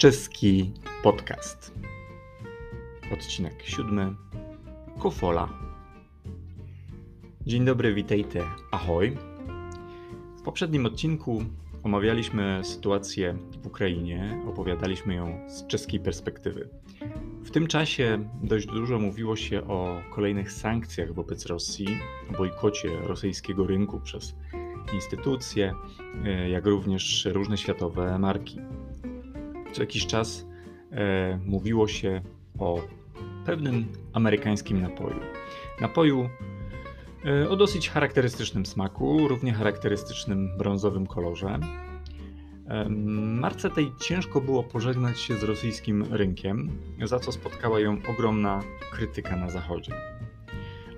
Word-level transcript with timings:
czeski 0.00 0.72
podcast. 1.02 1.72
Odcinek 3.12 3.62
siódmy. 3.64 4.14
Kofola. 4.98 5.48
Dzień 7.46 7.64
dobry, 7.64 7.94
witajcie. 7.94 8.44
Ahoj. 8.70 9.16
W 10.38 10.42
poprzednim 10.42 10.86
odcinku 10.86 11.44
omawialiśmy 11.82 12.60
sytuację 12.64 13.36
w 13.62 13.66
Ukrainie, 13.66 14.42
opowiadaliśmy 14.48 15.14
ją 15.14 15.40
z 15.48 15.66
czeskiej 15.66 16.00
perspektywy. 16.00 16.68
W 17.44 17.50
tym 17.50 17.66
czasie 17.66 18.28
dość 18.42 18.66
dużo 18.66 18.98
mówiło 18.98 19.36
się 19.36 19.66
o 19.66 20.02
kolejnych 20.14 20.52
sankcjach 20.52 21.14
wobec 21.14 21.46
Rosji, 21.46 21.88
o 22.30 22.38
bojkocie 22.38 22.88
rosyjskiego 23.02 23.66
rynku 23.66 24.00
przez 24.00 24.34
instytucje, 24.94 25.74
e, 26.24 26.50
jak 26.50 26.66
również 26.66 27.28
różne 27.32 27.58
światowe 27.58 28.18
marki. 28.18 28.60
Co 29.72 29.82
jakiś 29.82 30.06
czas 30.06 30.46
e, 30.92 31.38
mówiło 31.46 31.88
się 31.88 32.22
o 32.58 32.82
pewnym 33.46 33.84
amerykańskim 34.12 34.82
napoju. 34.82 35.20
Napoju 35.80 36.28
e, 37.24 37.48
o 37.48 37.56
dosyć 37.56 37.90
charakterystycznym 37.90 38.66
smaku, 38.66 39.28
równie 39.28 39.52
charakterystycznym 39.52 40.58
brązowym 40.58 41.06
kolorze. 41.06 41.58
E, 42.68 42.88
marce 43.18 43.70
tej 43.70 43.92
ciężko 44.00 44.40
było 44.40 44.62
pożegnać 44.62 45.20
się 45.20 45.36
z 45.36 45.42
rosyjskim 45.42 46.04
rynkiem, 46.10 46.70
za 47.04 47.18
co 47.18 47.32
spotkała 47.32 47.80
ją 47.80 47.96
ogromna 48.08 48.60
krytyka 48.92 49.36
na 49.36 49.50
Zachodzie. 49.50 49.92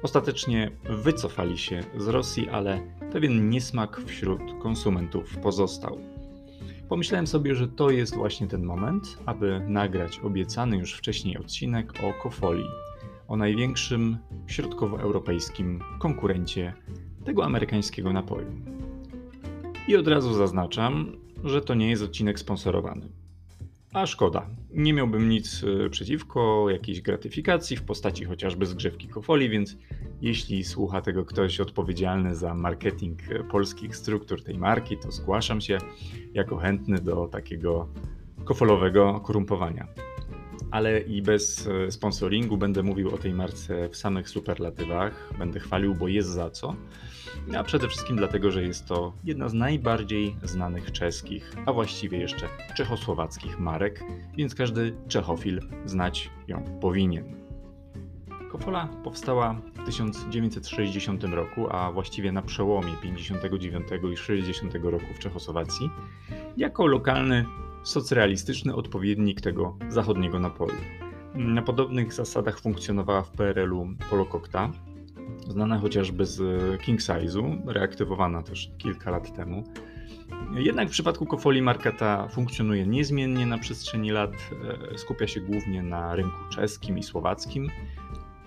Ostatecznie 0.02 0.70
wycofali 0.84 1.58
się 1.58 1.84
z 1.98 2.08
Rosji, 2.08 2.48
ale 2.48 2.80
pewien 3.12 3.50
niesmak 3.50 4.00
wśród 4.06 4.40
konsumentów 4.62 5.36
pozostał. 5.38 5.98
Pomyślałem 6.92 7.26
sobie, 7.26 7.54
że 7.54 7.68
to 7.68 7.90
jest 7.90 8.14
właśnie 8.14 8.46
ten 8.46 8.62
moment, 8.62 9.18
aby 9.26 9.60
nagrać 9.68 10.18
obiecany 10.18 10.76
już 10.76 10.94
wcześniej 10.94 11.38
odcinek 11.38 11.92
o 12.04 12.22
Kofoli, 12.22 12.64
o 13.28 13.36
największym 13.36 14.18
środkowoeuropejskim 14.46 15.80
konkurencie 15.98 16.74
tego 17.24 17.44
amerykańskiego 17.44 18.12
napoju. 18.12 18.46
I 19.88 19.96
od 19.96 20.08
razu 20.08 20.34
zaznaczam, 20.34 21.16
że 21.44 21.60
to 21.60 21.74
nie 21.74 21.90
jest 21.90 22.02
odcinek 22.02 22.38
sponsorowany. 22.38 23.08
A 23.92 24.06
szkoda. 24.06 24.46
Nie 24.70 24.92
miałbym 24.92 25.28
nic 25.28 25.64
e, 25.64 25.90
przeciwko 25.90 26.70
jakiejś 26.70 27.00
gratyfikacji 27.00 27.76
w 27.76 27.82
postaci 27.82 28.24
chociażby 28.24 28.66
zgrzewki 28.66 29.08
kofoli, 29.08 29.48
więc 29.48 29.76
jeśli 30.22 30.64
słucha 30.64 31.02
tego 31.02 31.24
ktoś 31.24 31.60
odpowiedzialny 31.60 32.34
za 32.34 32.54
marketing 32.54 33.18
e, 33.30 33.44
polskich 33.44 33.96
struktur 33.96 34.42
tej 34.44 34.58
marki, 34.58 34.96
to 34.98 35.10
zgłaszam 35.10 35.60
się 35.60 35.78
jako 36.34 36.56
chętny 36.56 36.98
do 36.98 37.28
takiego 37.28 37.88
kofolowego 38.44 39.20
korumpowania. 39.20 39.86
Ale 40.72 41.00
i 41.00 41.22
bez 41.22 41.66
e, 41.66 41.92
sponsoringu 41.92 42.56
będę 42.56 42.82
mówił 42.82 43.14
o 43.14 43.18
tej 43.18 43.34
marce 43.34 43.88
w 43.88 43.96
samych 43.96 44.28
superlatywach, 44.28 45.30
będę 45.38 45.60
chwalił, 45.60 45.94
bo 45.94 46.08
jest 46.08 46.28
za 46.28 46.50
co 46.50 46.76
a 47.58 47.64
przede 47.64 47.88
wszystkim 47.88 48.16
dlatego, 48.16 48.50
że 48.50 48.62
jest 48.62 48.86
to 48.86 49.12
jedna 49.24 49.48
z 49.48 49.54
najbardziej 49.54 50.36
znanych 50.42 50.92
czeskich, 50.92 51.52
a 51.66 51.72
właściwie 51.72 52.18
jeszcze 52.18 52.48
czechosłowackich 52.76 53.58
marek, 53.58 54.04
więc 54.36 54.54
każdy 54.54 54.94
czechofil 55.08 55.60
znać 55.84 56.30
ją 56.48 56.64
powinien. 56.80 57.42
Kofola 58.50 58.88
powstała 59.04 59.54
w 59.74 59.86
1960 59.86 61.24
roku, 61.24 61.66
a 61.70 61.92
właściwie 61.92 62.32
na 62.32 62.42
przełomie 62.42 62.92
59 63.02 63.86
i 64.12 64.16
60 64.16 64.74
roku 64.74 65.14
w 65.14 65.18
Czechosłowacji, 65.18 65.90
jako 66.56 66.86
lokalny, 66.86 67.44
socrealistyczny 67.82 68.74
odpowiednik 68.74 69.40
tego 69.40 69.76
zachodniego 69.88 70.38
napoju. 70.38 70.76
Na 71.34 71.62
podobnych 71.62 72.12
zasadach 72.12 72.60
funkcjonowała 72.60 73.22
w 73.22 73.30
PRL-u 73.30 73.88
Polokokta, 74.10 74.70
znana 75.48 75.78
chociażby 75.78 76.26
z 76.26 76.40
King 76.82 77.00
Size'u, 77.00 77.58
reaktywowana 77.66 78.42
też 78.42 78.70
kilka 78.78 79.10
lat 79.10 79.36
temu. 79.36 79.64
Jednak 80.54 80.88
w 80.88 80.92
przypadku 80.92 81.26
Kofoli 81.26 81.62
marka 81.62 81.92
ta 81.92 82.28
funkcjonuje 82.28 82.86
niezmiennie 82.86 83.46
na 83.46 83.58
przestrzeni 83.58 84.10
lat, 84.10 84.32
e, 84.92 84.98
skupia 84.98 85.26
się 85.26 85.40
głównie 85.40 85.82
na 85.82 86.14
rynku 86.14 86.38
czeskim 86.50 86.98
i 86.98 87.02
słowackim, 87.02 87.70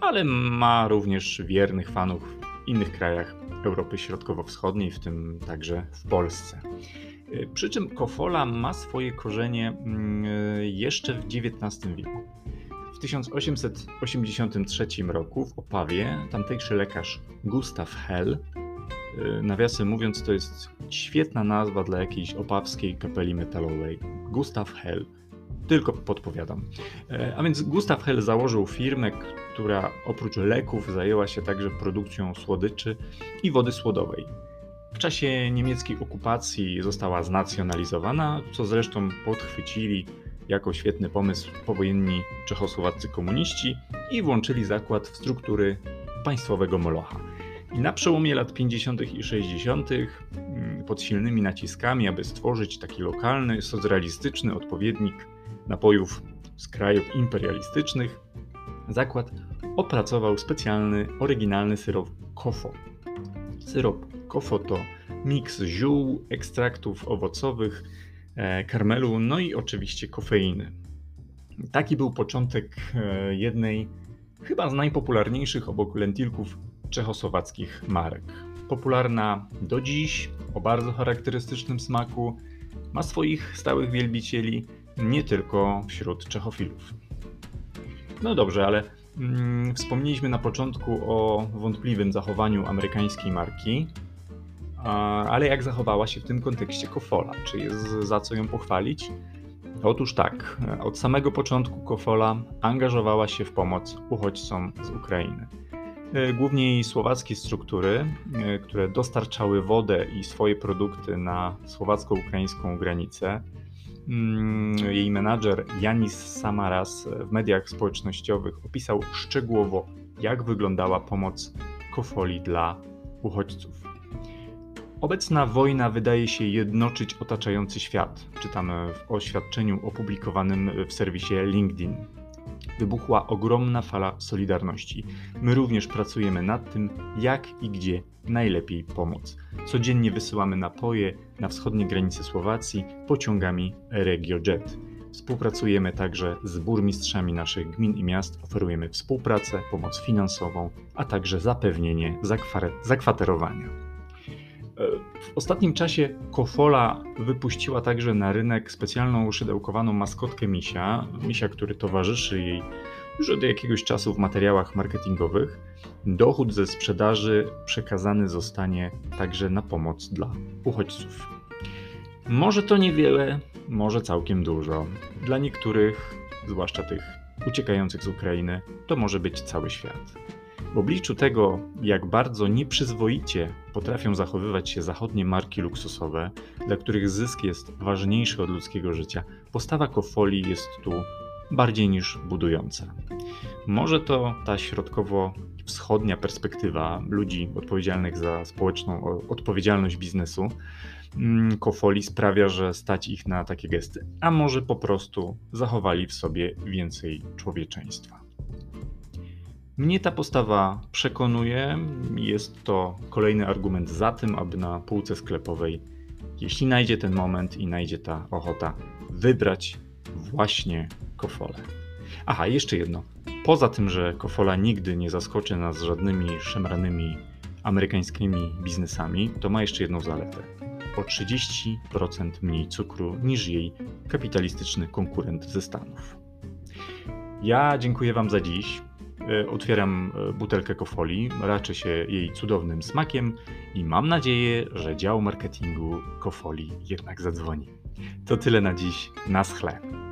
ale 0.01 0.23
ma 0.23 0.87
również 0.87 1.41
wiernych 1.45 1.89
fanów 1.89 2.23
w 2.23 2.67
innych 2.67 2.91
krajach 2.91 3.35
Europy 3.65 3.97
Środkowo-Wschodniej, 3.97 4.91
w 4.91 4.99
tym 4.99 5.39
także 5.47 5.85
w 5.91 6.09
Polsce. 6.09 6.61
Przy 7.53 7.69
czym 7.69 7.90
Kofola 7.90 8.46
ma 8.46 8.73
swoje 8.73 9.12
korzenie 9.12 9.69
mm, 9.69 10.25
jeszcze 10.63 11.13
w 11.13 11.25
XIX 11.25 11.96
wieku. 11.96 12.23
W 12.96 13.00
1883 13.00 14.88
roku 15.07 15.46
w 15.46 15.59
Opawie 15.59 16.18
tamtejszy 16.31 16.75
lekarz 16.75 17.22
Gustav 17.44 17.96
Hell, 18.07 18.38
y, 19.18 19.41
nawiasem 19.41 19.88
mówiąc, 19.88 20.23
to 20.23 20.34
jest 20.34 20.69
świetna 20.90 21.44
nazwa 21.44 21.84
dla 21.84 22.00
jakiejś 22.00 22.34
opawskiej 22.34 22.96
kapeli 22.96 23.35
metalowej. 23.35 24.00
Gustav 24.31 24.73
Hell. 24.73 25.06
Tylko 25.67 25.94
podpowiadam. 25.94 26.62
E, 27.09 27.35
a 27.38 27.44
więc 27.44 27.62
Gustav 27.62 28.03
Hell 28.03 28.22
założył 28.22 28.67
firmę, 28.67 29.12
która 29.53 29.91
oprócz 30.06 30.38
leków 30.38 30.91
zajęła 30.91 31.28
się 31.28 31.41
także 31.41 31.69
produkcją 31.69 32.35
słodyczy 32.35 32.96
i 33.44 33.52
wody 33.52 33.72
słodowej. 33.72 34.25
W 34.95 34.97
czasie 34.97 35.51
niemieckiej 35.51 35.97
okupacji 36.00 36.81
została 36.81 37.23
znacjonalizowana, 37.23 38.41
co 38.51 38.66
zresztą 38.66 39.09
podchwycili 39.25 40.06
jako 40.50 40.73
świetny 40.73 41.09
pomysł 41.09 41.51
powojenni 41.66 42.22
czechosłowaccy 42.47 43.07
komuniści 43.07 43.78
i 44.11 44.22
włączyli 44.22 44.66
zakład 44.66 45.07
w 45.07 45.16
struktury 45.16 45.78
państwowego 46.23 46.78
Molocha. 46.78 47.19
I 47.73 47.79
na 47.79 47.94
przełomie 47.94 48.35
lat 48.35 48.53
50. 48.53 49.01
i 49.01 49.23
60. 49.23 49.89
Mm, 49.91 50.84
pod 50.84 51.01
silnymi 51.01 51.41
naciskami, 51.41 52.07
aby 52.07 52.23
stworzyć 52.23 52.79
taki 52.79 53.01
lokalny, 53.01 53.61
socrealistyczny 53.61 54.55
odpowiednik 54.55 55.28
napojów 55.67 56.23
z 56.57 56.67
krajów 56.67 57.16
imperialistycznych, 57.16 58.19
zakład 58.89 59.31
opracował 59.78 60.38
specjalny, 60.38 61.07
oryginalny 61.19 61.78
syrop 61.78 62.09
kofo. 62.35 62.73
Syrop 63.59 64.14
kofo 64.35 64.59
to 64.59 64.79
miks 65.25 65.63
ziół, 65.63 66.25
ekstraktów 66.29 67.07
owocowych, 67.07 67.84
E, 68.35 68.63
karmelu, 68.63 69.19
no 69.19 69.40
i 69.40 69.53
oczywiście 69.53 70.07
kofeiny. 70.07 70.72
Taki 71.72 71.97
był 71.97 72.12
początek 72.12 72.75
e, 72.96 73.35
jednej 73.35 73.88
chyba 74.44 74.69
z 74.69 74.73
najpopularniejszych 74.73 75.69
obok 75.69 75.96
lentilków 75.96 76.57
czechosłowackich 76.90 77.84
marek. 77.88 78.23
Popularna 78.69 79.47
do 79.62 79.81
dziś, 79.81 80.29
o 80.53 80.62
bardzo 80.62 80.91
charakterystycznym 80.91 81.79
smaku, 81.79 82.38
ma 82.94 83.03
swoich 83.03 83.57
stałych 83.57 83.91
wielbicieli 83.91 84.66
nie 84.97 85.23
tylko 85.23 85.84
wśród 85.88 86.28
czechofilów. 86.28 86.94
No 88.23 88.35
dobrze, 88.35 88.66
ale 88.66 88.84
mm, 89.17 89.75
wspomnieliśmy 89.75 90.29
na 90.29 90.40
początku 90.40 91.00
o 91.12 91.47
wątpliwym 91.53 92.12
zachowaniu 92.12 92.66
amerykańskiej 92.66 93.31
marki, 93.31 93.88
ale 95.29 95.47
jak 95.47 95.63
zachowała 95.63 96.07
się 96.07 96.22
w 96.22 96.23
tym 96.23 96.41
kontekście 96.41 96.88
Kofola? 96.88 97.31
Czy 97.46 97.57
jest 97.57 97.88
za 97.88 98.19
co 98.19 98.35
ją 98.35 98.47
pochwalić? 98.47 99.12
Otóż 99.84 100.13
tak, 100.13 100.57
od 100.79 100.97
samego 100.97 101.31
początku 101.31 101.79
Kofola 101.79 102.35
angażowała 102.62 103.28
się 103.28 103.46
w 103.46 103.51
pomoc 103.51 103.97
uchodźcom 104.09 104.73
z 104.84 104.90
Ukrainy. 104.90 105.47
E, 106.13 106.34
głównie 106.34 106.73
jej 106.73 106.84
słowackie 106.84 107.35
struktury, 107.35 108.05
e, 108.34 108.59
które 108.59 108.87
dostarczały 108.90 109.61
wodę 109.61 110.05
i 110.20 110.23
swoje 110.23 110.55
produkty 110.55 111.17
na 111.17 111.58
słowacko-ukraińską 111.66 112.78
granicę. 112.78 113.41
Mm, 114.09 114.78
jej 114.78 115.11
menadżer 115.11 115.66
Janis 115.81 116.14
Samaras 116.14 117.09
w 117.20 117.31
mediach 117.31 117.70
społecznościowych 117.70 118.66
opisał 118.66 118.99
szczegółowo, 119.14 119.85
jak 120.20 120.43
wyglądała 120.43 120.99
pomoc 120.99 121.53
Kofoli 121.96 122.41
dla 122.41 122.81
uchodźców. 123.22 123.94
Obecna 125.05 125.46
wojna 125.46 125.90
wydaje 125.90 126.28
się 126.28 126.46
jednoczyć 126.46 127.13
otaczający 127.13 127.79
świat, 127.79 128.25
czytamy 128.40 128.93
w 128.93 129.11
oświadczeniu 129.11 129.87
opublikowanym 129.87 130.72
w 130.87 130.93
serwisie 130.93 131.34
LinkedIn. 131.43 131.96
Wybuchła 132.79 133.28
ogromna 133.28 133.81
fala 133.81 134.16
solidarności. 134.17 135.05
My 135.41 135.55
również 135.55 135.87
pracujemy 135.87 136.41
nad 136.41 136.73
tym, 136.73 136.90
jak 137.17 137.63
i 137.63 137.69
gdzie 137.69 138.02
najlepiej 138.23 138.84
pomóc. 138.84 139.37
Codziennie 139.66 140.11
wysyłamy 140.11 140.55
napoje 140.55 141.13
na 141.40 141.47
wschodnie 141.47 141.87
granice 141.87 142.23
Słowacji 142.23 142.85
pociągami 143.07 143.75
RegioJet. 143.91 144.78
Współpracujemy 145.11 145.91
także 145.93 146.35
z 146.43 146.59
burmistrzami 146.59 147.34
naszych 147.34 147.75
gmin 147.75 147.97
i 147.97 148.03
miast, 148.03 148.40
oferujemy 148.43 148.90
współpracę, 148.90 149.59
pomoc 149.72 150.02
finansową, 150.02 150.69
a 150.96 151.05
także 151.05 151.40
zapewnienie 151.40 152.17
zakwaterowania. 152.84 153.94
W 155.22 155.31
ostatnim 155.35 155.73
czasie 155.73 156.09
Kofola 156.31 157.03
wypuściła 157.19 157.81
także 157.81 158.13
na 158.13 158.31
rynek 158.31 158.72
specjalną 158.72 159.31
szydełkowaną 159.31 159.93
maskotkę 159.93 160.47
misia, 160.47 161.07
misia, 161.27 161.49
który 161.49 161.75
towarzyszy 161.75 162.39
jej 162.41 162.61
już 163.19 163.29
od 163.29 163.43
jakiegoś 163.43 163.83
czasu 163.83 164.13
w 164.13 164.17
materiałach 164.17 164.75
marketingowych. 164.75 165.59
Dochód 166.05 166.53
ze 166.53 166.67
sprzedaży 166.67 167.47
przekazany 167.66 168.29
zostanie 168.29 168.91
także 169.17 169.49
na 169.49 169.61
pomoc 169.61 170.09
dla 170.09 170.31
uchodźców. 170.63 171.29
Może 172.29 172.63
to 172.63 172.78
niewiele, 172.78 173.39
może 173.69 174.01
całkiem 174.01 174.43
dużo. 174.43 174.85
Dla 175.25 175.37
niektórych, 175.37 176.16
zwłaszcza 176.47 176.83
tych 176.83 177.03
uciekających 177.47 178.03
z 178.03 178.07
Ukrainy, 178.07 178.61
to 178.87 178.95
może 178.95 179.19
być 179.19 179.41
cały 179.41 179.69
świat. 179.69 180.13
W 180.75 180.77
obliczu 180.77 181.16
tego, 181.16 181.59
jak 181.81 182.05
bardzo 182.05 182.47
nieprzyzwoicie 182.47 183.53
potrafią 183.73 184.16
zachowywać 184.16 184.69
się 184.69 184.81
zachodnie 184.81 185.25
marki 185.25 185.61
luksusowe, 185.61 186.31
dla 186.67 186.77
których 186.77 187.09
zysk 187.09 187.43
jest 187.43 187.72
ważniejszy 187.72 188.43
od 188.43 188.49
ludzkiego 188.49 188.93
życia, 188.93 189.23
postawa 189.51 189.87
Kofoli 189.87 190.49
jest 190.49 190.67
tu 190.83 190.91
bardziej 191.51 191.89
niż 191.89 192.19
budująca. 192.29 192.93
Może 193.67 193.99
to 193.99 194.35
ta 194.45 194.57
środkowo-wschodnia 194.57 196.17
perspektywa 196.17 197.03
ludzi 197.09 197.49
odpowiedzialnych 197.55 198.17
za 198.17 198.45
społeczną 198.45 199.21
odpowiedzialność 199.29 199.97
biznesu 199.97 200.47
mm, 201.17 201.57
Kofoli 201.57 202.03
sprawia, 202.03 202.49
że 202.49 202.73
stać 202.73 203.07
ich 203.07 203.28
na 203.28 203.43
takie 203.43 203.67
gesty, 203.67 204.05
a 204.21 204.31
może 204.31 204.61
po 204.61 204.75
prostu 204.75 205.37
zachowali 205.51 206.07
w 206.07 206.13
sobie 206.13 206.55
więcej 206.66 207.21
człowieczeństwa. 207.35 208.24
Mnie 209.77 209.99
ta 209.99 210.11
postawa 210.11 210.81
przekonuje. 210.91 211.77
Jest 212.16 212.63
to 212.63 212.99
kolejny 213.09 213.47
argument 213.47 213.89
za 213.89 214.11
tym, 214.11 214.35
aby 214.35 214.57
na 214.57 214.79
półce 214.79 215.16
sklepowej, 215.16 215.81
jeśli 216.41 216.67
najdzie 216.67 216.97
ten 216.97 217.16
moment 217.16 217.57
i 217.57 217.67
najdzie 217.67 217.97
ta 217.97 218.27
ochota, 218.31 218.73
wybrać 219.09 219.77
właśnie 220.16 220.87
Kofolę. 221.17 221.55
Aha, 222.25 222.47
jeszcze 222.47 222.77
jedno. 222.77 223.03
Poza 223.45 223.69
tym, 223.69 223.89
że 223.89 224.13
Kofola 224.17 224.55
nigdy 224.55 224.97
nie 224.97 225.09
zaskoczy 225.09 225.55
nas 225.55 225.81
żadnymi 225.81 226.29
szemranymi 226.41 227.17
amerykańskimi 227.63 228.51
biznesami, 228.63 229.29
to 229.29 229.49
ma 229.49 229.61
jeszcze 229.61 229.83
jedną 229.83 229.99
zaletę. 229.99 230.37
O 230.97 231.01
30% 231.01 232.31
mniej 232.41 232.67
cukru 232.67 233.16
niż 233.23 233.47
jej 233.47 233.73
kapitalistyczny 234.07 234.87
konkurent 234.87 235.45
ze 235.45 235.61
Stanów. 235.61 236.17
Ja 237.43 237.78
dziękuję 237.78 238.13
Wam 238.13 238.29
za 238.29 238.41
dziś. 238.41 238.81
E, 239.29 239.49
otwieram 239.49 240.11
e, 240.29 240.33
butelkę 240.33 240.75
kofoli, 240.75 241.29
raczę 241.41 241.75
się 241.75 241.89
jej 241.89 242.31
cudownym 242.31 242.83
smakiem 242.83 243.37
i 243.75 243.83
mam 243.83 244.07
nadzieję, 244.07 244.66
że 244.73 244.95
dział 244.95 245.22
marketingu 245.22 246.01
kofoli 246.19 246.72
jednak 246.89 247.22
zadzwoni. 247.22 247.67
To 248.25 248.37
tyle 248.37 248.61
na 248.61 248.73
dziś. 248.73 249.11
Na 249.27 249.43
schle. 249.43 250.04